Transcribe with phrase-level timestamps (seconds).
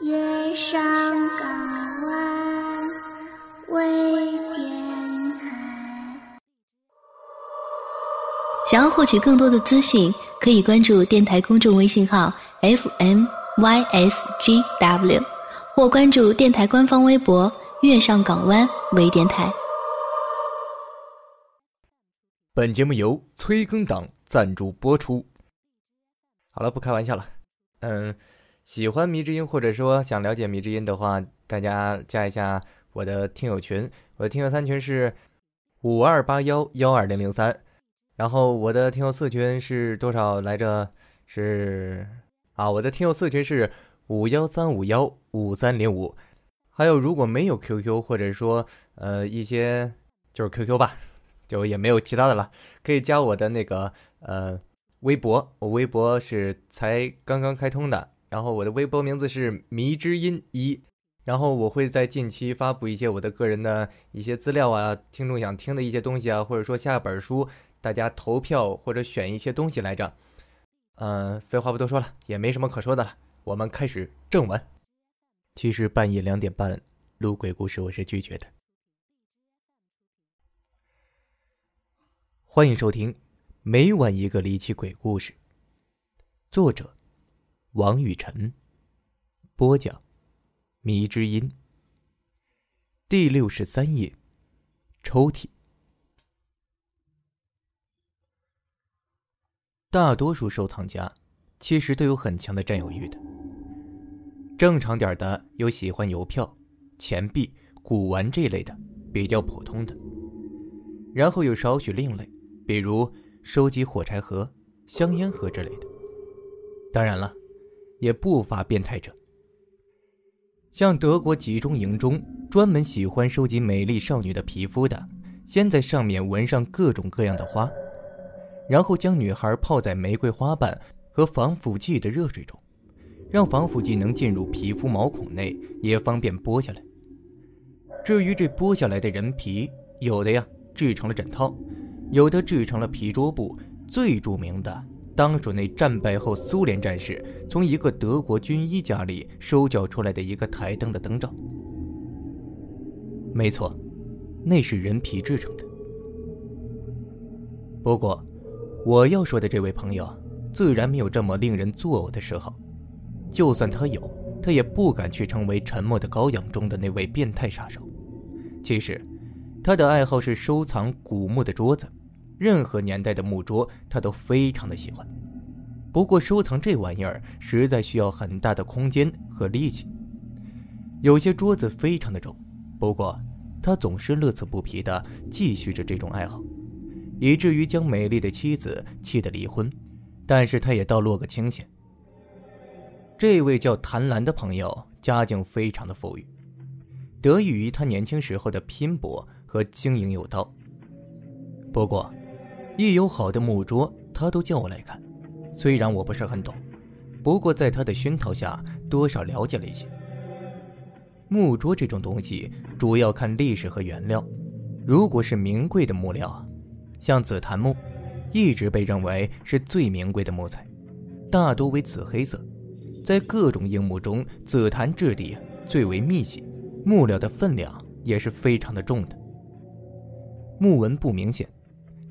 [0.00, 0.80] 月上
[1.38, 2.88] 港湾
[3.68, 3.82] 微
[4.56, 6.30] 电台。
[8.70, 13.26] 想要获取更多的资讯，可以关注电台公众微信号 FMYSGW，
[15.74, 17.50] 或关注电台官方微博
[17.82, 19.52] “月上港湾微电台”。
[22.54, 25.26] 本节目由催更党赞助播出。
[26.52, 27.26] 好了，不开玩笑了。
[27.80, 28.16] 嗯，
[28.68, 32.60] 喜欢迷之音或者说想了解迷之音的话，大家加一下
[32.92, 33.90] 我的听友群。
[34.18, 35.14] 我的听友三群是
[35.80, 37.62] 五二八幺幺二零零三，
[38.16, 40.92] 然后我的听友四群是多少来着？
[41.24, 42.06] 是
[42.56, 43.72] 啊，我的听友四群是
[44.08, 46.14] 五幺三五幺五三零五。
[46.68, 49.94] 还有，如果没有 QQ 或者说呃一些
[50.34, 50.98] 就是 QQ 吧，
[51.46, 52.50] 就也没有其他的了，
[52.84, 54.60] 可以加我的那个呃。
[55.00, 60.82] 微博，我微博是才刚刚开通的，然后我的微博名字是迷之音一，
[61.24, 67.48] 然后我会在近期发布一些我的个人的一些资料啊，听众想听的一些东西啊，或者说下本书，
[67.80, 70.16] 大家投票或者选一些东西来着。
[70.96, 74.66] 嗯，废话不多说了，也没什么可说的了，我们开始正文。
[75.54, 76.80] 其实半夜两点半
[77.18, 78.46] 录鬼故事我是拒绝的。
[82.44, 83.14] 欢迎收听。
[83.62, 85.34] 每晚一个离奇鬼故事。
[86.50, 86.96] 作者：
[87.72, 88.52] 王雨辰。
[89.54, 90.02] 播讲：
[90.80, 91.52] 迷之音。
[93.08, 94.14] 第六十三页，
[95.02, 95.46] 抽屉。
[99.90, 101.14] 大多数收藏家
[101.60, 103.18] 其实都有很强的占有欲的。
[104.58, 106.56] 正常点的有喜欢邮票、
[106.98, 108.76] 钱币、古玩这类的，
[109.12, 109.96] 比较普通的。
[111.14, 112.28] 然后有少许另类，
[112.66, 113.12] 比如。
[113.40, 114.52] 收集火柴盒、
[114.86, 115.86] 香烟盒之类的，
[116.92, 117.32] 当然了，
[117.98, 119.12] 也不乏变态者。
[120.72, 125.06] 像德国集中营中专门喜欢收集美丽少女的皮肤的，
[125.46, 127.70] 先在上面纹上各种各样的花，
[128.68, 130.78] 然后将女孩泡在玫瑰花瓣
[131.10, 132.58] 和防腐剂的热水中，
[133.30, 136.82] 让防腐剂能进入皮肤毛孔内，也方便剥下来。
[138.04, 139.70] 至于这剥下来的人皮，
[140.00, 141.56] 有的呀制成了枕套。
[142.10, 144.84] 有的制成了皮桌布，最著名的
[145.18, 147.20] 当属那战败后苏联战士
[147.50, 151.34] 从一个德国军医家里收缴出来的一个台灯的灯罩。
[153.34, 153.76] 没错，
[154.44, 155.64] 那是人皮制成的。
[157.82, 158.24] 不过，
[158.86, 160.08] 我要说的这位朋友，
[160.54, 162.56] 自然没有这么令人作呕的嗜好。
[163.32, 164.08] 就算他有，
[164.40, 167.80] 他也不敢去成为《沉默的羔羊》中的那位变态杀手。
[168.62, 169.04] 其实，
[169.64, 171.88] 他的爱好是收藏古墓的桌子。
[172.38, 175.06] 任何年代的木桌，他都非常的喜欢。
[175.90, 179.88] 不过收藏这玩意儿实在需要很大的空间和力气。
[181.00, 182.36] 有些桌子非常的重，
[182.78, 183.18] 不过
[183.62, 186.40] 他总是乐此不疲的继续着这种爱好，
[187.18, 189.68] 以至于将美丽的妻子气得离婚。
[190.26, 191.66] 但是他也倒落个清闲。
[193.16, 196.26] 这位叫谭兰的朋友家境非常的富裕，
[197.22, 200.54] 得益于他年轻时候的拼搏和经营有道。
[201.72, 202.12] 不过。
[202.78, 205.02] 一有好的木桌，他都叫我来看。
[205.52, 206.54] 虽然我不是很懂，
[207.24, 209.88] 不过在他的熏陶下，多少了解了一些。
[211.26, 214.24] 木桌这种东西，主要看历史和原料。
[214.86, 216.46] 如果是名贵的木料，
[217.00, 217.74] 像紫檀木，
[218.30, 220.64] 一直被认为是最名贵的木材，
[221.32, 222.40] 大多为紫黑色。
[223.04, 226.44] 在各种硬木中，紫檀质地最为密细，
[226.86, 229.18] 木料的分量也是非常的重的。
[230.60, 231.48] 木纹不明显。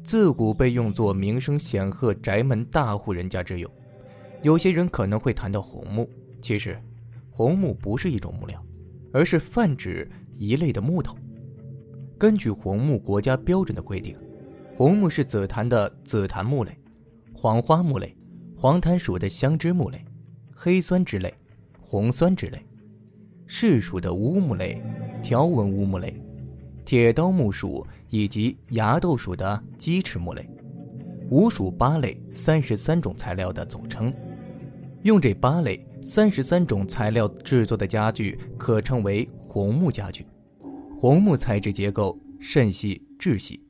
[0.07, 3.69] 自古被用作名声显赫宅门大户人家之用。
[4.41, 6.09] 有些人可能会谈到红木，
[6.41, 6.81] 其实，
[7.29, 8.65] 红木不是一种木料，
[9.11, 11.17] 而是泛指一类的木头。
[12.17, 14.15] 根据红木国家标准的规定，
[14.77, 16.71] 红木是紫檀的紫檀木类，
[17.33, 18.15] 黄花木类，
[18.55, 20.05] 黄檀属的香脂木类，
[20.55, 21.33] 黑酸之类，
[21.81, 22.65] 红酸之类，
[23.45, 24.81] 柿属的乌木类，
[25.21, 26.17] 条纹乌木类。
[26.87, 30.49] 铁刀木属以及芽豆属的鸡翅木类，
[31.29, 34.13] 五属八类三十三种材料的总称。
[35.01, 40.25] 用这八类三十三种材料制作的家具，可称为红木家具。
[40.97, 43.61] 红木材质结构甚细质细，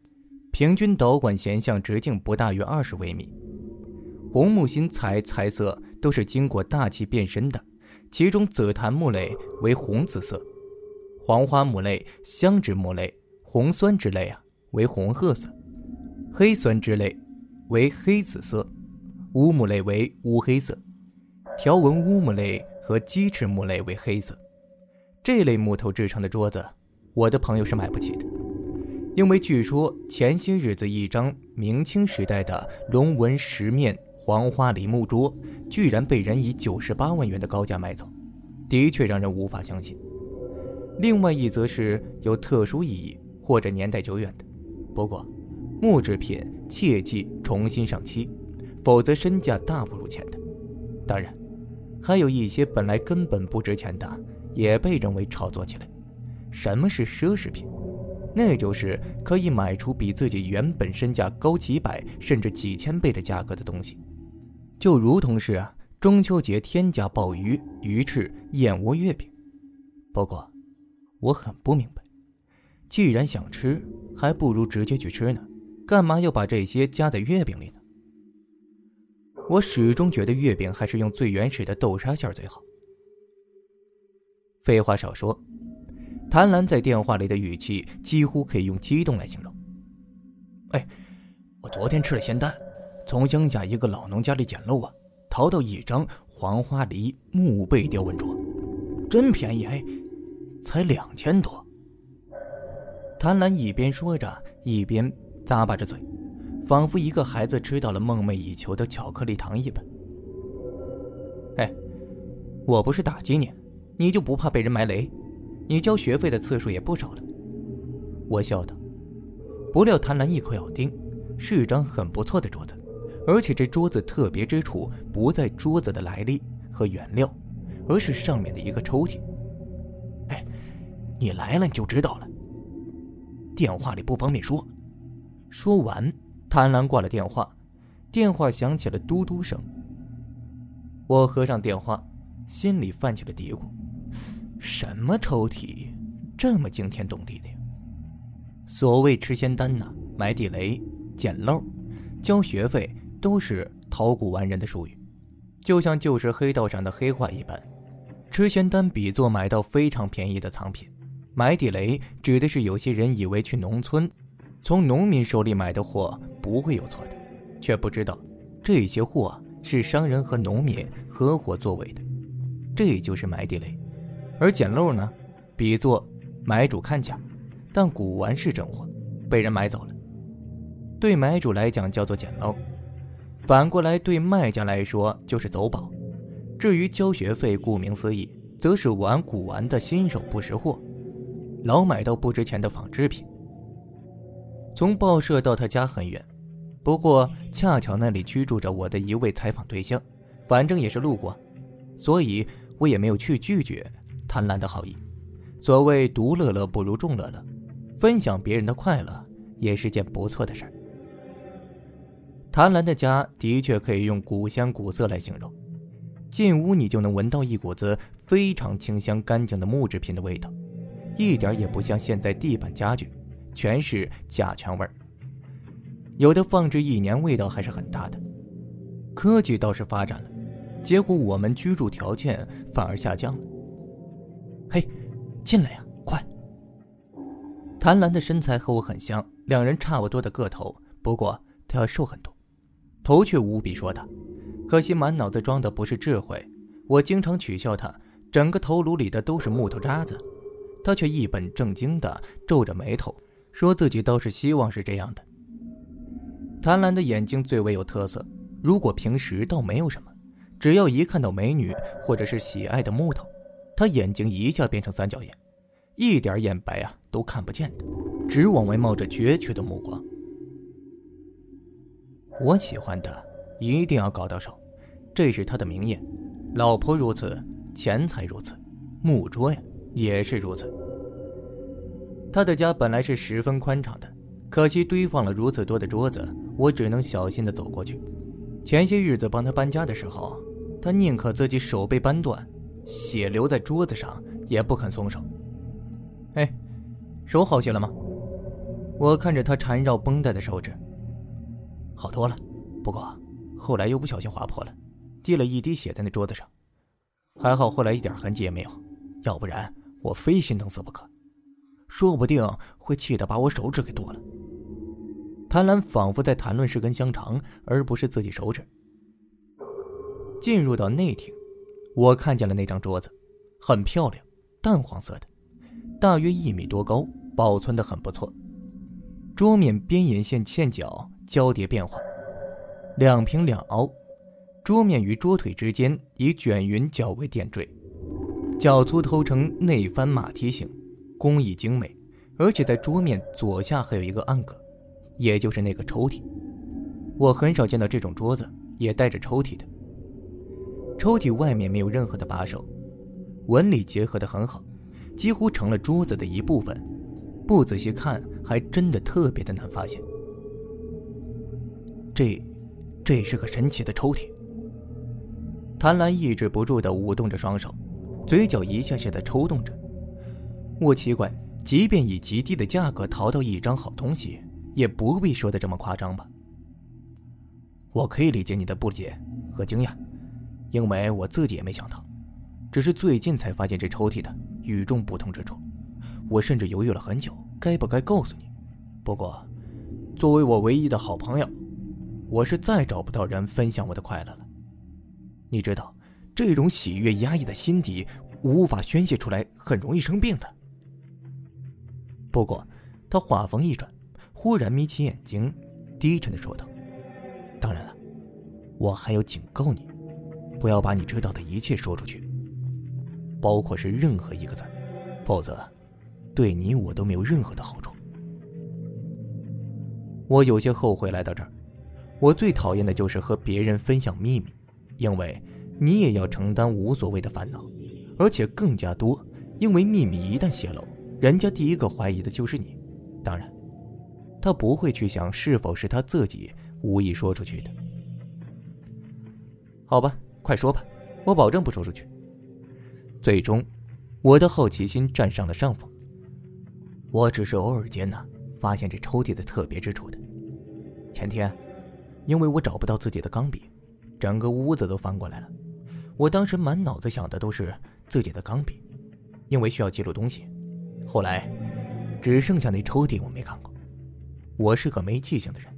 [0.52, 3.34] 平均导管弦向直径不大于二十微米。
[4.32, 7.60] 红木芯材材色都是经过大气变深的，
[8.12, 10.40] 其中紫檀木类为红紫色。
[11.28, 13.14] 黄花木类、香脂木类、
[13.44, 14.42] 红酸之类啊，
[14.72, 15.50] 为红褐色；
[16.34, 17.14] 黑酸之类
[17.68, 18.66] 为黑紫色；
[19.34, 20.74] 乌木类为乌黑色；
[21.58, 24.40] 条纹乌木类和鸡翅木类为黑色。
[25.22, 26.66] 这类木头制成的桌子，
[27.14, 28.26] 我的朋友是买不起的，
[29.14, 35.36] 因为据说前些日子一张明清时代的龙纹石面黄花梨木桌，
[35.70, 38.10] 居然被人以九十八万元的高价买走，
[38.70, 40.00] 的确让人无法相信。
[41.00, 44.46] 另外一则是有特殊意义或者年代久远的，
[44.96, 45.26] 不过
[45.80, 48.30] 木制品切忌重新上漆，
[48.84, 50.40] 否则身价大不如前的。
[51.06, 51.32] 当然，
[52.02, 54.20] 还有一些本来根本不值钱的，
[54.56, 55.88] 也被认为炒作起来。
[56.50, 57.68] 什么是奢侈品？
[58.34, 64.00] 那就是可以买出比自己原本身价高几百甚至几千倍的价格的东西，
[64.80, 69.30] 就如同是啊中秋节天价鲍鱼、鱼翅、燕窝月饼。
[70.12, 70.52] 不过。
[71.20, 72.04] 我很不明白，
[72.90, 73.82] 既然想吃，
[74.16, 75.42] 还不如直接去吃呢，
[75.88, 77.80] 干嘛要把这些加在月饼里呢？
[79.50, 82.62] 我始终觉得月饼还是用最原始的豆沙馅最好。
[84.60, 85.40] 废话少说，
[86.30, 89.56] 谭兰在电话里的语气几乎可以用激动来形容。
[90.72, 90.88] 哎，
[91.62, 92.54] 我昨天吃了仙丹，
[93.08, 94.92] 从乡下一个老农家里捡漏啊，
[95.30, 98.36] 淘到一张黄花梨木背雕纹桌，
[99.10, 99.82] 真便宜哎。
[100.64, 101.66] 才两千多。
[103.20, 104.32] 谭兰一边说着，
[104.64, 105.12] 一边
[105.46, 106.00] 咂巴着嘴，
[106.68, 109.84] 仿佛一个孩子吃到了梦寐以求的巧克力糖一般。
[111.58, 111.74] 哎，
[112.66, 113.52] 我不是打击你，
[113.98, 115.10] 你就不怕被人埋雷？
[115.68, 117.24] 你交学费的次数也不少了。
[118.30, 118.76] 我笑道。
[119.74, 120.92] 不料谭兰一口咬定，
[121.38, 122.74] 是张很不错的桌子，
[123.28, 127.32] 而且这桌子特别之处不在桌子的来历和原料，
[127.88, 129.20] 而是上面的一个抽屉。
[131.20, 132.28] 你来了你就知道了。
[133.56, 134.66] 电话里不方便说。
[135.50, 136.14] 说完，
[136.50, 137.50] 谭兰挂了电话，
[138.12, 139.58] 电话响起了嘟嘟声。
[141.08, 142.04] 我合上电话，
[142.46, 143.62] 心里泛起了嘀咕：
[144.60, 145.88] 什么抽屉，
[146.38, 147.56] 这么惊天动地的呀？
[148.66, 150.82] 所谓吃仙丹呐，埋地雷、
[151.16, 151.64] 捡漏、
[152.22, 154.98] 交学费，都是陶古玩人的术语，
[155.62, 157.58] 就像旧时黑道上的黑话一般。
[158.30, 160.90] 吃仙丹比作买到非常便宜的藏品。
[161.38, 164.10] 埋地雷指的是有些人以为去农村，
[164.64, 167.12] 从农民手里买的货不会有错的，
[167.62, 168.18] 却不知道
[168.64, 172.02] 这些货是商人和农民合伙作伪的，
[172.76, 173.78] 这就是埋地雷。
[174.40, 175.08] 而捡漏呢，
[175.56, 176.04] 比作
[176.44, 177.20] 买主看假，
[177.72, 178.90] 但古玩是真货，
[179.30, 179.94] 被人买走了，
[181.00, 182.56] 对买主来讲叫做捡漏，
[183.44, 185.88] 反过来对卖家来说就是走宝。
[186.58, 188.28] 至于交学费，顾名思义，
[188.60, 190.82] 则是玩古玩的新手不识货。
[191.68, 193.28] 老买到不值钱的仿制品。
[194.74, 196.24] 从报社到他家很远，
[196.82, 200.02] 不过恰巧那里居住着我的一位采访对象，
[200.48, 201.38] 反正也是路过，
[201.98, 202.48] 所以
[202.78, 203.86] 我也没有去拒绝
[204.30, 204.96] 贪婪的好意。
[205.60, 207.46] 所谓独乐乐不如众乐乐，
[208.00, 209.26] 分享别人的快乐
[209.60, 210.72] 也是件不错的事儿。
[212.50, 215.54] 谭兰的家的确可以用古香古色来形容，
[216.30, 220.50] 进屋你就能闻到一股子非常清香干净的木制品的味道。
[221.18, 223.10] 一点也不像现在地板家具，
[223.54, 224.92] 全是甲醛味儿。
[226.18, 228.20] 有的放置一年，味道还是很大的。
[229.14, 230.30] 科技倒是发展了，
[230.84, 233.44] 结果我们居住条件反而下降了。
[234.70, 234.88] 嘿，
[235.44, 236.24] 进来呀，快！
[237.80, 242.36] 谭兰的身材和我很像，两人差不多的个头，不过她要瘦很多，
[243.04, 244.08] 头却无比硕大。
[244.68, 246.44] 可惜满脑子装的不是智慧，
[246.88, 247.94] 我经常取笑她，
[248.32, 250.18] 整个头颅里的都是木头渣子。
[250.88, 253.14] 他却一本正经地皱着眉头，
[253.52, 255.22] 说自己倒是希望是这样的。
[256.62, 258.26] 谭兰的眼睛最为有特色，
[258.64, 260.10] 如果平时倒没有什么，
[260.58, 263.28] 只要一看到美女或者是喜爱的木头，
[263.76, 265.30] 他眼睛一下变成三角眼，
[265.98, 267.84] 一点眼白啊都看不见的，
[268.30, 270.02] 直往外冒着决绝的目光。
[272.40, 273.22] 我喜欢的
[273.60, 274.58] 一定要搞到手，
[275.14, 276.02] 这是他的名言。
[276.56, 277.38] 老婆如此，
[277.76, 278.58] 钱财如此，
[279.02, 279.62] 木桌呀。
[279.98, 280.72] 也是如此。
[282.32, 284.08] 他的家本来是十分宽敞的，
[284.48, 286.24] 可惜堆放了如此多的桌子，
[286.56, 288.00] 我只能小心的走过去。
[288.64, 290.38] 前些日子帮他搬家的时候，
[290.80, 292.48] 他宁可自己手被搬断，
[292.86, 295.20] 血流在桌子上，也不肯松手。
[296.36, 296.54] 哎，
[297.26, 297.92] 手好些了吗？
[299.00, 300.72] 我看着他缠绕绷带的手指，
[301.96, 302.36] 好多了，
[302.84, 303.18] 不过
[303.58, 304.72] 后来又不小心划破了，
[305.24, 306.48] 滴了一滴血在那桌子上，
[307.42, 308.70] 还好后来一点痕迹也没有，
[309.24, 309.74] 要不然。
[310.08, 311.06] 我非心疼死不可，
[311.90, 312.42] 说不定
[312.78, 314.20] 会气得把我手指给剁了。
[315.50, 318.66] 谭兰仿佛在谈论是根香肠，而不是自己手指。
[320.42, 321.34] 进入到内厅，
[321.94, 323.12] 我看见了那张桌子，
[323.62, 324.24] 很漂亮，
[324.62, 325.28] 淡黄色的，
[326.00, 328.32] 大约一米多高，保存的很不错。
[329.36, 331.98] 桌面边沿线线角交叠变化，
[332.98, 333.92] 两平两凹。
[334.64, 337.70] 桌面与桌腿之间以卷云较为点缀，
[338.60, 340.68] 脚粗头呈内翻马蹄形，
[341.18, 341.96] 工艺精美。
[342.40, 344.56] 而且在桌面左下还有一个暗格，
[345.18, 346.22] 也就是那个抽屉。
[347.18, 348.48] 我很少见到这种桌子
[348.78, 349.66] 也带着抽屉的。
[351.00, 352.64] 抽屉外面没有任何的把手，
[353.48, 354.64] 纹理结合的很好，
[355.16, 356.80] 几乎成了桌子的一部分。
[357.48, 360.00] 不仔细看，还真的特别的难发现。
[362.14, 362.40] 这，
[363.04, 364.30] 这是个神奇的抽屉。
[365.80, 367.74] 谭兰抑制不住的舞动着双手，
[368.28, 369.74] 嘴角一下下的抽动着。
[370.80, 371.34] 我奇怪。
[371.66, 374.40] 即便以极低的价格淘到一张好东西，
[374.74, 376.26] 也不必说的这么夸张吧？
[377.92, 379.20] 我可以理解你的不解
[379.52, 379.90] 和惊讶，
[380.70, 382.02] 因为我自己也没想到，
[382.72, 385.58] 只是最近才发现这抽屉的与众不同之处。
[386.30, 388.50] 我甚至犹豫了很久，该不该告诉你。
[389.04, 389.46] 不过，
[390.16, 391.50] 作为我唯一的好朋友，
[392.30, 394.48] 我是再找不到人分享我的快乐了。
[395.50, 395.94] 你知道，
[396.38, 398.06] 这种喜悦压抑的心底
[398.44, 400.48] 无法宣泄出来，很容易生病的。
[402.32, 402.64] 不过，
[403.10, 403.92] 他话锋一转，
[404.34, 405.52] 忽然眯起眼睛，
[406.00, 406.70] 低沉的说道
[407.60, 407.98] ：“当然了，
[408.78, 409.88] 我还要警告你，
[410.60, 412.30] 不要把你知道的一切说出去，
[413.42, 414.64] 包括是任何一个字，
[415.26, 415.68] 否则，
[416.36, 417.92] 对你我都没有任何的好处。”
[420.30, 421.52] 我有些后悔来到这儿。
[422.20, 424.54] 我最讨厌的就是和别人分享秘密，
[424.98, 425.42] 因为
[425.80, 427.64] 你也要承担无所谓的烦恼，
[428.18, 429.24] 而且更加多，
[429.60, 430.84] 因为秘密一旦泄露。
[431.20, 432.78] 人家第一个怀疑的就是你，
[433.24, 433.52] 当然，
[434.42, 437.70] 他不会去想是否是他自己无意说出去的。
[439.86, 440.84] 好吧，快说吧，
[441.26, 442.08] 我保证不说出去。
[443.22, 443.64] 最终，
[444.22, 445.90] 我的好奇心占上了上风。
[447.10, 448.24] 我只是偶尔间呢，
[448.60, 450.18] 发现这抽屉的特别之处的。
[451.14, 451.52] 前天，
[452.26, 453.64] 因为我找不到自己的钢笔，
[454.20, 455.48] 整个屋子都翻过来了。
[456.18, 457.74] 我当时满脑子想的都是
[458.08, 458.82] 自己的钢笔，
[459.50, 460.48] 因为需要记录东西。
[461.06, 461.50] 后来，
[462.22, 463.72] 只剩下那抽屉我没看过。
[464.58, 465.72] 我是个没记性的人，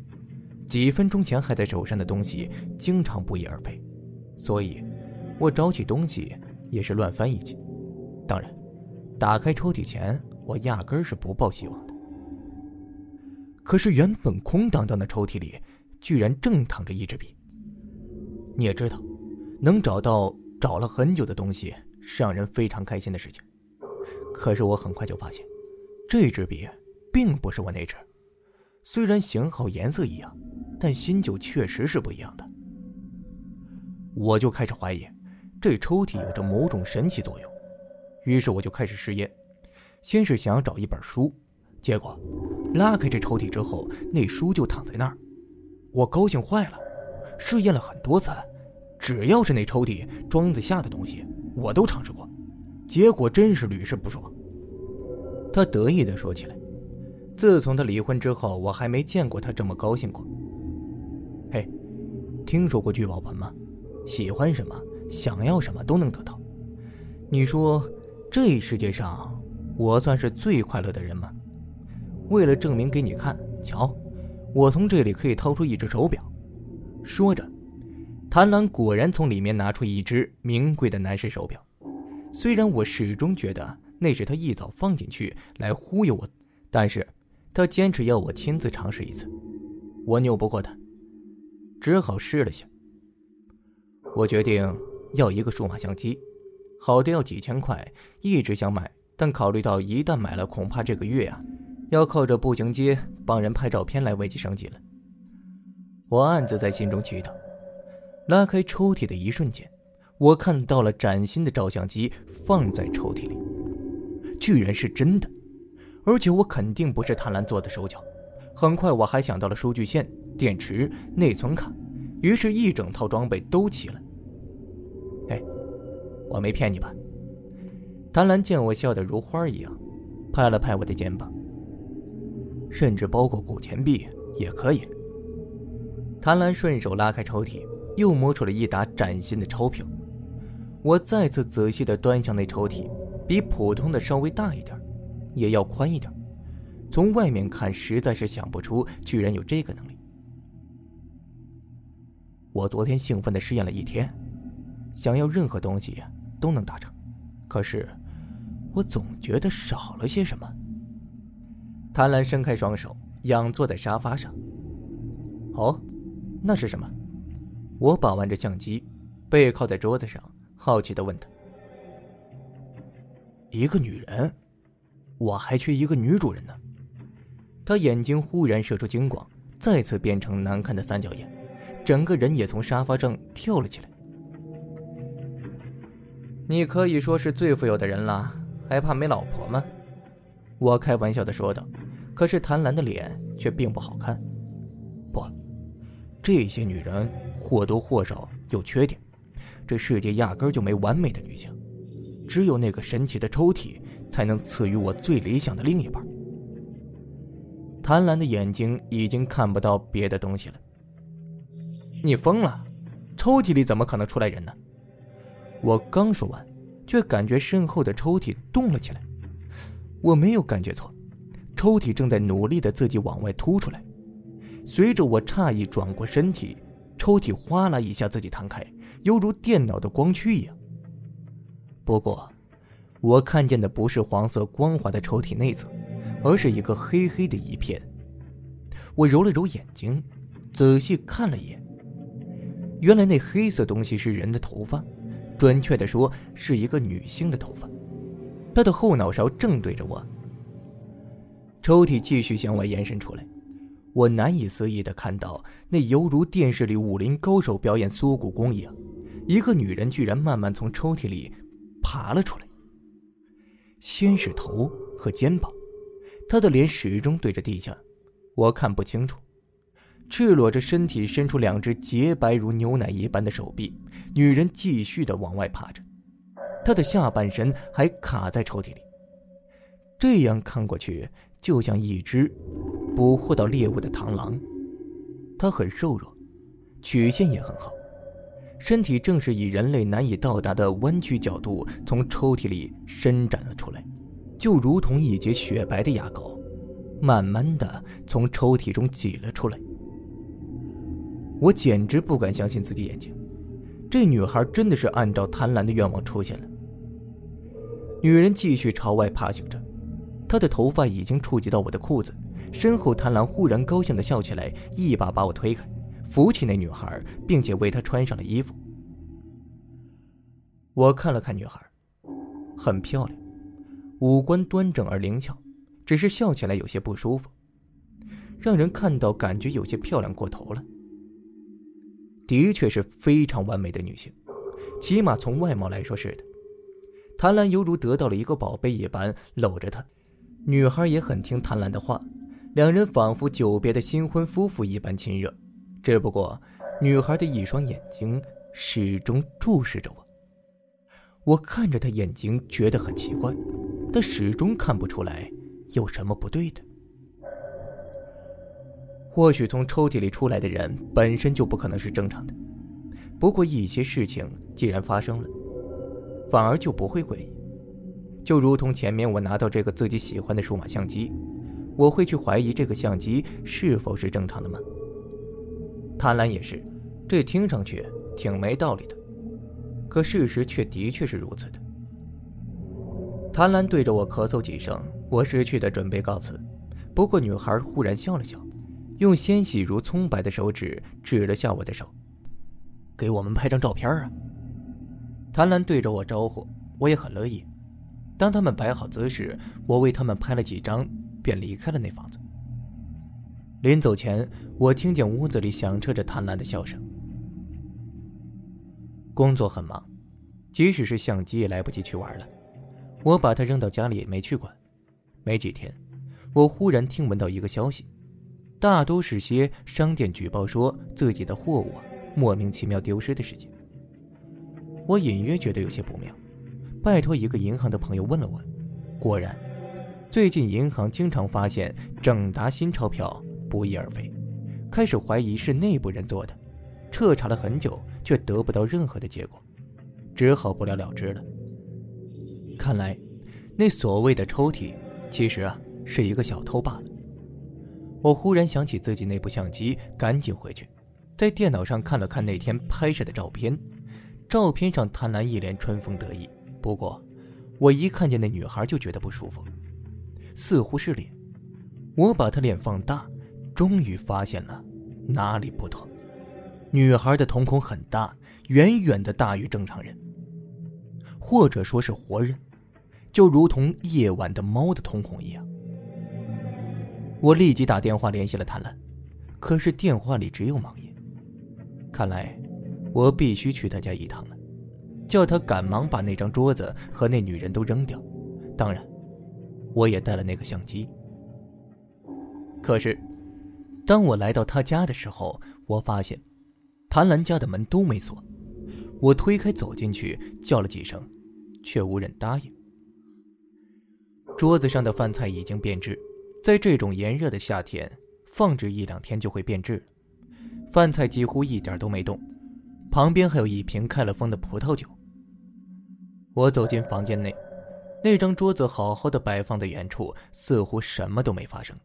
[0.67, 3.83] 几分钟前还在手上的东西，经常不翼而飞，
[4.37, 4.81] 所以，
[5.37, 6.33] 我找起东西
[6.69, 7.57] 也是乱翻一气。
[8.25, 8.49] 当然，
[9.19, 11.93] 打开抽屉前，我压根儿是不抱希望的。
[13.61, 15.59] 可是原本空荡荡的抽屉里，
[15.99, 17.35] 居然正躺着一支笔。
[18.55, 18.99] 你也知道，
[19.61, 23.41] 能找到找了很久的东西，是让人非常开心的事情。
[24.33, 25.45] 可是我很快就发现，
[26.07, 26.67] 这支笔
[27.11, 27.95] 并不是我那支。
[28.83, 30.37] 虽然型号、颜色一样，
[30.79, 32.49] 但新旧确实是不一样的。
[34.15, 35.05] 我就开始怀疑，
[35.61, 37.51] 这抽屉有着某种神奇作用。
[38.25, 39.29] 于是我就开始试验，
[40.01, 41.33] 先是想要找一本书，
[41.81, 42.17] 结果
[42.75, 45.17] 拉开这抽屉之后，那书就躺在那儿。
[45.91, 46.79] 我高兴坏了，
[47.37, 48.31] 试验了很多次，
[48.99, 51.25] 只要是那抽屉装得下的东西，
[51.55, 52.29] 我都尝试过。
[52.85, 54.31] 结果真是屡试不爽。
[55.51, 56.55] 他得意的说起来
[57.37, 60.25] ：“自从他离婚之后，我还没见过他这么高兴过。”
[61.51, 61.67] 嘿，
[62.45, 63.51] 听说过聚宝盆吗？
[64.05, 64.75] 喜欢什么，
[65.09, 66.39] 想要什么都能得到。
[67.29, 67.83] 你说，
[68.29, 69.39] 这世界上
[69.77, 71.31] 我算是最快乐的人吗？
[72.29, 73.95] 为了证明给你看，瞧，
[74.53, 76.23] 我从这里可以掏出一只手表。
[77.03, 77.47] 说着，
[78.29, 81.65] 谭兰果然从里面拿出一只名贵的男士手表。
[82.31, 86.27] 虽然我始终觉得那是他一早放进去来忽悠我，
[86.69, 87.05] 但是
[87.51, 89.27] 他坚持要我亲自尝试一次，
[90.05, 90.77] 我拗不过他，
[91.81, 92.67] 只好试了下。
[94.15, 94.63] 我决定
[95.15, 96.19] 要一个数码相机，
[96.79, 97.83] 好的要几千块，
[98.21, 101.41] 一直想买，但考虑到一旦买了，恐怕这个月啊，
[101.89, 102.95] 要靠着步行街
[103.25, 104.73] 帮人拍照片来维持生计了。
[106.09, 107.31] 我暗自在心中祈祷，
[108.29, 109.67] 拉开抽屉的一瞬间。
[110.19, 113.35] 我看到了崭新的照相机放在抽屉里，
[114.39, 115.27] 居然是真的，
[116.03, 118.03] 而且我肯定不是贪婪做的手脚。
[118.55, 120.07] 很快我还想到了数据线、
[120.37, 121.73] 电池、内存卡，
[122.21, 123.99] 于是，一整套装备都齐了。
[125.29, 125.41] 哎，
[126.29, 126.93] 我没骗你吧？
[128.13, 129.75] 贪婪见我笑得如花一样，
[130.31, 131.33] 拍了拍我的肩膀。
[132.69, 134.05] 甚至包括古钱币
[134.35, 134.87] 也可以。
[136.21, 137.65] 贪婪顺手拉开抽屉，
[137.99, 139.85] 又摸出了一沓崭新的钞票。
[140.81, 142.89] 我再次仔细地端详那抽屉，
[143.27, 144.79] 比普通的稍微大一点，
[145.35, 146.11] 也要宽一点。
[146.89, 149.99] 从外面看，实在是想不出居然有这个能力。
[152.53, 154.11] 我昨天兴奋地试验了一天，
[154.93, 156.01] 想要任何东西
[156.39, 156.91] 都能达成，
[157.47, 157.87] 可是
[158.73, 160.49] 我总觉得少了些什么。
[161.93, 164.33] 谭兰伸开双手，仰坐在沙发上。
[165.53, 165.79] 哦，
[166.41, 166.89] 那是什么？
[167.79, 168.83] 我把玩着相机，
[169.29, 170.21] 背靠在桌子上，
[170.57, 171.27] 好奇的问他
[173.49, 174.31] ：“一个女人，
[175.17, 176.53] 我还缺一个女主人呢。”
[177.65, 179.25] 他眼睛忽然射出金光，
[179.59, 181.31] 再次变成难看的三角眼，
[181.85, 183.89] 整个人也从沙发上跳了起来。
[186.47, 188.33] 你可以说是最富有的人了，
[188.67, 189.63] 还怕没老婆吗？
[190.57, 191.65] 我开玩笑的说道。
[192.13, 194.21] 可是谭兰的脸却并不好看。
[195.13, 195.23] 不，
[196.21, 197.09] 这些女人
[197.39, 198.99] 或多或少有缺点，
[199.65, 201.51] 这世界压根就没完美的女性，
[202.27, 203.79] 只有那个神奇的抽屉
[204.11, 206.03] 才能赐予我最理想的另一半。
[207.81, 210.55] 谭兰的眼睛已经看不到别的东西了。
[212.03, 212.63] 你疯了？
[213.17, 214.51] 抽屉里怎么可能出来人呢？
[215.61, 216.45] 我刚说完，
[216.85, 219.01] 却感觉身后的抽屉动了起来。
[220.01, 220.93] 我没有感觉错，
[221.55, 223.83] 抽屉正在努力的自己往外凸出来。
[224.65, 226.55] 随着我诧异转过身体，
[226.99, 228.63] 抽屉哗啦一下自己弹开，
[229.03, 230.55] 犹如电脑的光驱一样。
[231.85, 232.29] 不过，
[232.99, 235.71] 我看见的不是黄色光滑的抽屉内侧，
[236.21, 237.81] 而是一个黑黑的一片。
[238.93, 240.03] 我揉了揉眼睛，
[240.53, 241.63] 仔细看了一眼，
[242.81, 244.83] 原来那黑色东西是人的头发。
[245.37, 247.67] 准确的说，是一个女性的头发，
[248.53, 250.05] 她的后脑勺正对着我。
[251.61, 253.25] 抽屉继续向外延伸出来，
[253.99, 258.73] 我难以思议的看到，那犹如电视里武林高手表演缩骨功一样，
[259.27, 261.29] 一个女人居然慢慢从抽屉里
[261.83, 262.47] 爬了出来。
[263.81, 265.51] 先是头和肩膀，
[266.29, 267.77] 她的脸始终对着地下，
[268.35, 269.19] 我看不清楚。
[270.09, 273.77] 赤裸着身体，伸出两只洁白如牛奶一般的手臂，
[274.15, 275.83] 女人继续的往外爬着，
[276.63, 278.81] 她的下半身还卡在抽屉里。
[279.99, 281.05] 这样看过去，
[281.41, 282.33] 就像一只
[282.95, 284.39] 捕获到猎物的螳螂。
[285.37, 286.13] 它很瘦弱，
[286.81, 287.71] 曲线也很好，
[288.59, 293.81] 身体正是以人类难以到达的弯曲角度从抽屉里伸展了出来，
[294.37, 296.37] 就如同一截雪白的牙膏，
[297.01, 299.57] 慢慢的从抽屉中挤了出来。
[301.39, 303.15] 我简直不敢相信自己眼睛，
[303.89, 306.45] 这女孩真的是按照贪婪的愿望出现了。
[308.03, 309.57] 女人继续朝外爬行着，
[310.27, 312.13] 她的头发已经触及到我的裤子。
[312.51, 315.67] 身后，贪婪忽然高兴地笑起来，一把把我推开，
[316.03, 318.53] 扶起那女孩，并且为她穿上了衣服。
[320.73, 321.59] 我看了看女孩，
[322.57, 323.19] 很漂亮，
[323.99, 325.37] 五官端正而灵巧，
[325.85, 327.29] 只是笑起来有些不舒服，
[328.39, 330.63] 让人看到感觉有些漂亮过头了。
[332.27, 334.13] 的确是非常完美的女性，
[334.79, 336.23] 起码从外貌来说是的。
[337.17, 339.83] 谭兰犹如得到了一个宝贝一般搂着她，
[340.45, 342.01] 女孩也很听谭兰的话，
[342.59, 345.33] 两人仿佛久别的新婚夫妇一般亲热。
[345.81, 346.37] 只不过，
[346.81, 350.05] 女孩的一双眼睛始终注视着我。
[351.23, 353.33] 我看着她眼睛，觉得很奇怪，
[353.93, 355.31] 但始终看不出来
[355.69, 356.61] 有什么不对的。
[359.09, 362.33] 或许从抽屉里出来的人本身就不可能是正常的，
[363.17, 365.29] 不过一些事情既然发生了，
[366.29, 367.33] 反而就不会诡异。
[368.21, 371.09] 就如同前面我拿到这个自己喜欢的数码相机，
[371.79, 374.59] 我会去怀疑这个相机是否是正常的吗？
[375.97, 376.61] 贪婪也是，
[377.07, 377.85] 这听上去
[378.17, 378.97] 挺没道理的，
[379.87, 381.59] 可事实却的确是如此的。
[383.31, 384.77] 贪婪对着我咳嗽几声，
[385.09, 386.37] 我识趣的准备告辞，
[386.93, 388.37] 不过女孩忽然笑了笑。
[388.97, 391.89] 用纤细如葱白的手指指了下我的手，
[392.97, 394.11] 给我们拍张照片啊！
[395.31, 396.45] 谭兰对着我招呼，
[396.77, 397.45] 我也很乐意。
[398.17, 400.85] 当他们摆好姿势，我为他们拍了几张，
[401.21, 402.19] 便离开了那房子。
[403.61, 404.27] 临走前，
[404.57, 406.81] 我听见屋子里响彻着贪婪的笑声。
[409.13, 409.83] 工作很忙，
[410.51, 412.25] 即使是相机也来不及去玩了。
[413.03, 414.53] 我把它扔到家里也，没去管。
[415.23, 415.73] 没几天，
[416.33, 417.85] 我忽然听闻到一个消息。
[418.59, 421.75] 大都是些商店举报说自己的货物
[422.15, 423.49] 莫名其妙丢失的事情。
[424.85, 426.13] 我隐约觉得有些不妙，
[426.81, 428.45] 拜托一个银行的朋友问了问，
[428.99, 429.37] 果然，
[430.11, 434.11] 最近银行经常发现整沓新钞票不翼而飞，
[434.71, 436.35] 开始怀疑是内部人做的，
[436.91, 439.39] 彻查了很久却得不到任何的结果，
[440.15, 441.23] 只好不了了之了。
[442.57, 442.97] 看来，
[443.55, 444.73] 那所谓的抽屉，
[445.11, 446.83] 其实啊是一个小偷罢了。
[448.01, 450.67] 我忽然想起自己那部相机，赶紧回去，
[451.15, 453.55] 在电脑上看了看那天拍摄的照片。
[454.27, 456.27] 照片上贪婪一脸春风得意，
[456.61, 456.99] 不过
[457.59, 459.43] 我一看见那女孩就觉得不舒服，
[460.35, 461.11] 似乎是脸。
[461.95, 463.05] 我把她脸放大，
[463.53, 464.63] 终于发现了
[465.07, 465.87] 哪里不妥。
[466.71, 468.15] 女孩的瞳孔很大，
[468.47, 469.97] 远远的大于正常人，
[471.19, 472.35] 或者说是活人，
[473.11, 475.45] 就如同夜晚的猫的瞳孔一样。
[477.19, 478.77] 我立即打电话联系了谭兰，
[479.39, 480.95] 可是电话里只有忙音。
[481.91, 482.39] 看来
[482.93, 484.37] 我必须去他家一趟了，
[485.07, 488.01] 叫他赶忙把那张桌子和那女人都扔掉。
[488.55, 488.85] 当然，
[489.73, 490.89] 我也带了那个相机。
[492.61, 492.99] 可是，
[493.85, 496.19] 当我来到他家的时候，我发现。
[496.91, 498.17] 谭兰家的门都没锁，
[498.99, 501.07] 我推开走进去，叫了几声，
[501.63, 502.51] 却无人答应。
[504.35, 505.95] 桌子上的饭菜已经变质，
[506.43, 507.87] 在这种炎热的夏天，
[508.25, 509.87] 放置一两天就会变质。
[510.71, 512.19] 饭菜几乎一点都没动，
[512.89, 514.87] 旁边还有一瓶开了封的葡萄酒。
[516.33, 517.31] 我走进房间内，
[518.03, 521.75] 那张桌子好好的摆放在原处，似乎什么都没发生。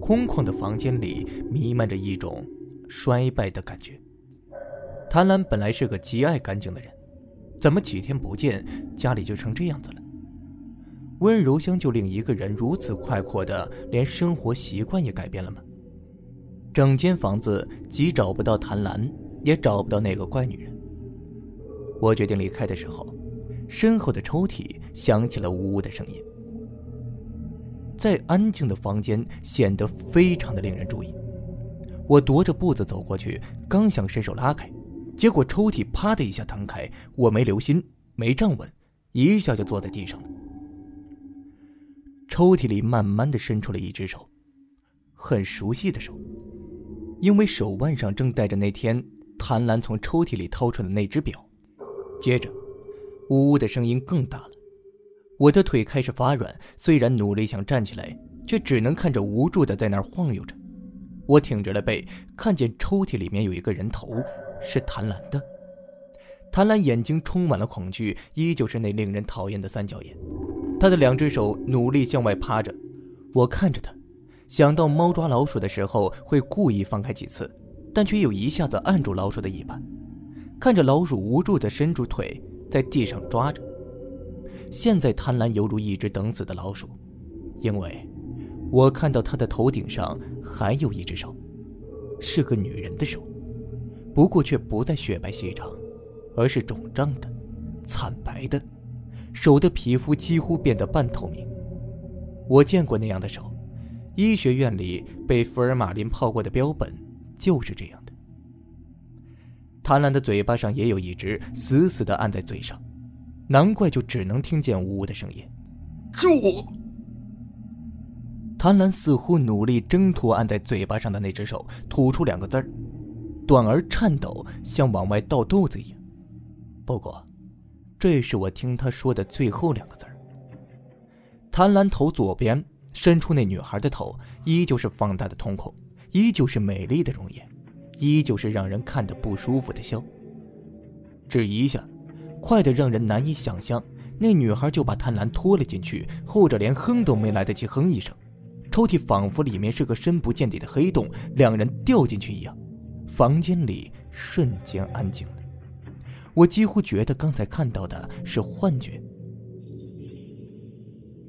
[0.00, 2.46] 空旷的房间里弥漫着一种
[2.88, 4.00] 衰败的感觉。
[5.10, 6.90] 谭兰本来是个极爱干净的人，
[7.60, 8.64] 怎么几天不见，
[8.96, 10.02] 家里就成这样子了？
[11.20, 15.60] 温柔乡就令一个人如此快活的，连生活习惯也改变了吗？
[16.72, 19.10] 整间房子既找不到谭兰，
[19.42, 20.72] 也找不到那个怪女人。
[22.00, 23.04] 我决定离开的时候，
[23.68, 26.22] 身后的抽屉响起了呜呜的声音，
[27.98, 31.14] 在安静的房间显得非常的令人注意。
[32.06, 34.70] 我踱着步子走过去，刚想伸手拉开。
[35.16, 38.72] 结果抽屉啪的一下弹开，我没留心，没站稳，
[39.12, 40.28] 一下就坐在地上了。
[42.28, 44.28] 抽屉里慢慢的伸出了一只手，
[45.14, 46.18] 很熟悉的手，
[47.20, 49.04] 因为手腕上正戴着那天
[49.38, 51.44] 谭兰从抽屉里掏出的那只表。
[52.20, 52.48] 接着，
[53.30, 54.50] 呜呜的声音更大了，
[55.38, 60.54] 我的腿开始发软，虽然努力想站起来，却只能看着无助的在那儿晃悠着。
[61.26, 64.08] 我挺着了背，看见抽屉里面有一个人头。
[64.60, 65.40] 是谭兰的。
[66.50, 70.16] 谭兰眼睛充满了恐惧，依旧是那令人讨厌的三角眼。
[70.80, 72.74] 他的两只手努力向外趴着，
[73.32, 73.94] 我看着他，
[74.48, 77.48] 想到猫抓老鼠的时候会故意放开几次，
[77.94, 79.80] 但却又一下子按住老鼠的尾巴。
[80.58, 83.62] 看着老鼠无助地伸出腿在地上抓着。
[84.70, 86.88] 现在贪婪犹如一只等死的老鼠，
[87.60, 88.06] 因为
[88.70, 91.34] 我看到他的头顶上还有一只手，
[92.20, 93.26] 是个女人的手。
[94.14, 95.70] 不过却不再雪白细长，
[96.36, 97.32] 而是肿胀的、
[97.86, 98.60] 惨白的，
[99.32, 101.46] 手的皮肤几乎变得半透明。
[102.48, 103.50] 我见过那样的手，
[104.16, 106.92] 医学院里被福尔马林泡过的标本
[107.38, 107.97] 就是这样
[109.88, 109.94] 的。
[109.94, 112.78] 谭兰的嘴巴上也有一只，死死的按在嘴上，
[113.48, 115.42] 难怪就只能听见呜呜的声音。
[116.12, 116.70] 救我！
[118.58, 122.70] 贪婪似乎努力挣脱按在嘴巴上的那只手，吐出两个字儿。
[123.46, 125.98] 短而颤抖，像往外倒豆子一样。
[126.84, 127.24] 不过，
[127.98, 130.14] 这是我听他说的最后两个字儿。
[131.50, 135.74] 贪婪头左边伸出那女孩的头，依旧是放大的瞳孔，
[136.12, 137.48] 依旧是美丽的容颜，
[137.98, 140.02] 依旧是让人看得不舒服的笑。
[141.28, 141.86] 只一下，
[142.40, 143.82] 快得让人难以想象，
[144.18, 148.14] 那女孩就把贪婪拖了进去，后者连哼都没来得及哼一声，
[148.70, 152.56] 抽屉仿佛里面是个深不见底的黑洞，两人掉进去一样。
[153.06, 155.34] 房间里瞬间安静了，
[156.34, 159.02] 我几乎觉得刚才看到的是幻觉。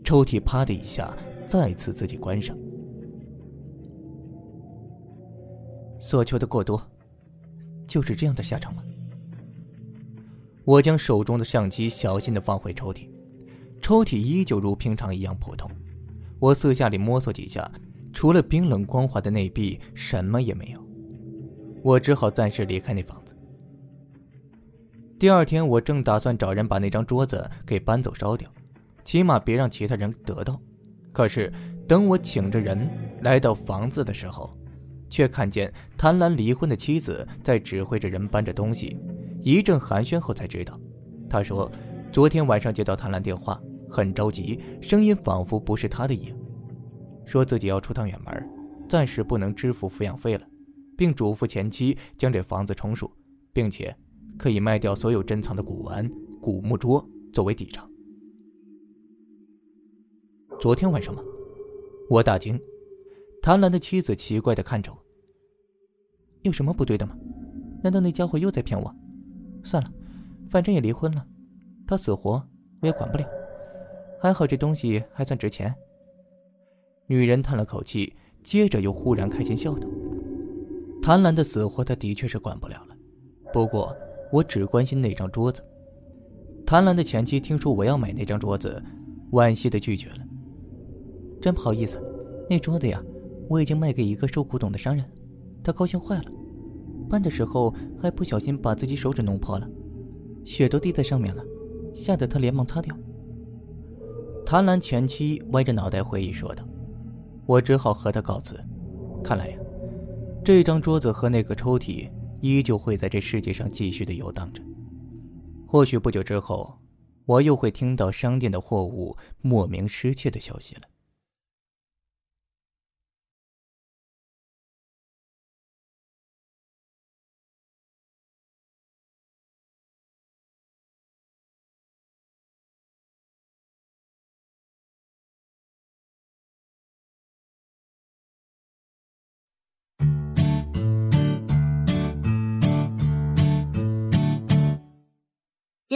[0.04, 1.16] 抽屉啪的一下
[1.48, 2.56] 再次自己关上。
[6.00, 6.82] 所求的过多，
[7.86, 8.82] 就是这样的下场吗？
[10.64, 13.10] 我将手中的相机小心的放回抽屉，
[13.82, 15.70] 抽屉依旧如平常一样普通。
[16.40, 17.70] 我四下里摸索几下，
[18.14, 20.88] 除了冰冷光滑的内壁，什么也没有。
[21.84, 23.36] 我只好暂时离开那房子。
[25.18, 28.50] 第二天，我正打算找人把那张桌子给搬走烧掉，
[29.04, 30.60] 起码别让其他人得到。
[31.12, 31.52] 可是，
[31.88, 32.90] 等我请着人
[33.22, 34.56] 来到房子的时候，
[35.10, 38.98] 却看见谭兰离婚的妻子在指挥着人搬着东西。
[39.44, 40.80] 一阵寒暄后，才知道，
[41.30, 41.72] 他说，
[42.12, 46.34] 昨天晚上接到谭兰电话，很着急，声音仿佛不是他的音，
[47.26, 48.50] 说自己要出趟远门，
[48.88, 50.46] 暂时不能支付抚养费了。
[50.98, 53.10] 并嘱咐前妻将这房子重数，
[53.54, 53.96] 并且
[54.38, 57.90] 可以卖掉所有珍藏的古玩、古木桌作为抵偿。
[60.60, 61.24] 昨天晚上吗？
[62.10, 62.60] 我大惊。
[63.50, 64.98] 谭兰的妻子奇怪的看着我
[66.46, 67.18] ：“有什么不对的吗？
[67.82, 68.96] 难道那家伙又在骗我？
[69.64, 69.92] 算了，
[70.48, 71.26] 反正也离婚了，
[71.88, 72.34] 他死活
[72.80, 73.28] 我也管不了。
[74.22, 75.74] 还好这东西还算值钱。
[77.08, 79.88] 女人叹了口气，接着又忽然开心笑道
[81.02, 82.96] ：“谭兰的死活，他的确是管不了了。
[83.52, 83.98] 不过
[84.32, 85.64] 我只关心那张桌子。”
[86.68, 88.80] 谭兰的前妻听说我要买那张桌子，
[89.32, 90.20] 惋惜的拒绝了。
[91.42, 92.00] 真不好意思，
[92.48, 93.04] 那桌子呀，
[93.50, 95.04] 我已经卖给一个收古董的商人，
[95.64, 96.32] 他高兴坏了，
[97.10, 99.68] 搬的时候还不小心把自己手指弄破了，
[100.46, 101.44] 血都滴在上面了，
[101.92, 102.96] 吓得他连忙擦掉。
[104.46, 106.64] 谭兰前妻歪着脑袋回忆说道
[107.48, 108.56] ：“我只好和他告辞。
[109.24, 109.58] 看来呀，
[110.46, 112.08] 这张桌子和那个抽屉
[112.42, 114.62] 依旧会在这世界上继续的游荡着。
[115.66, 116.78] 或许不久之后，
[117.26, 120.82] 我又会听到商店的货物莫名失窃的消息了。”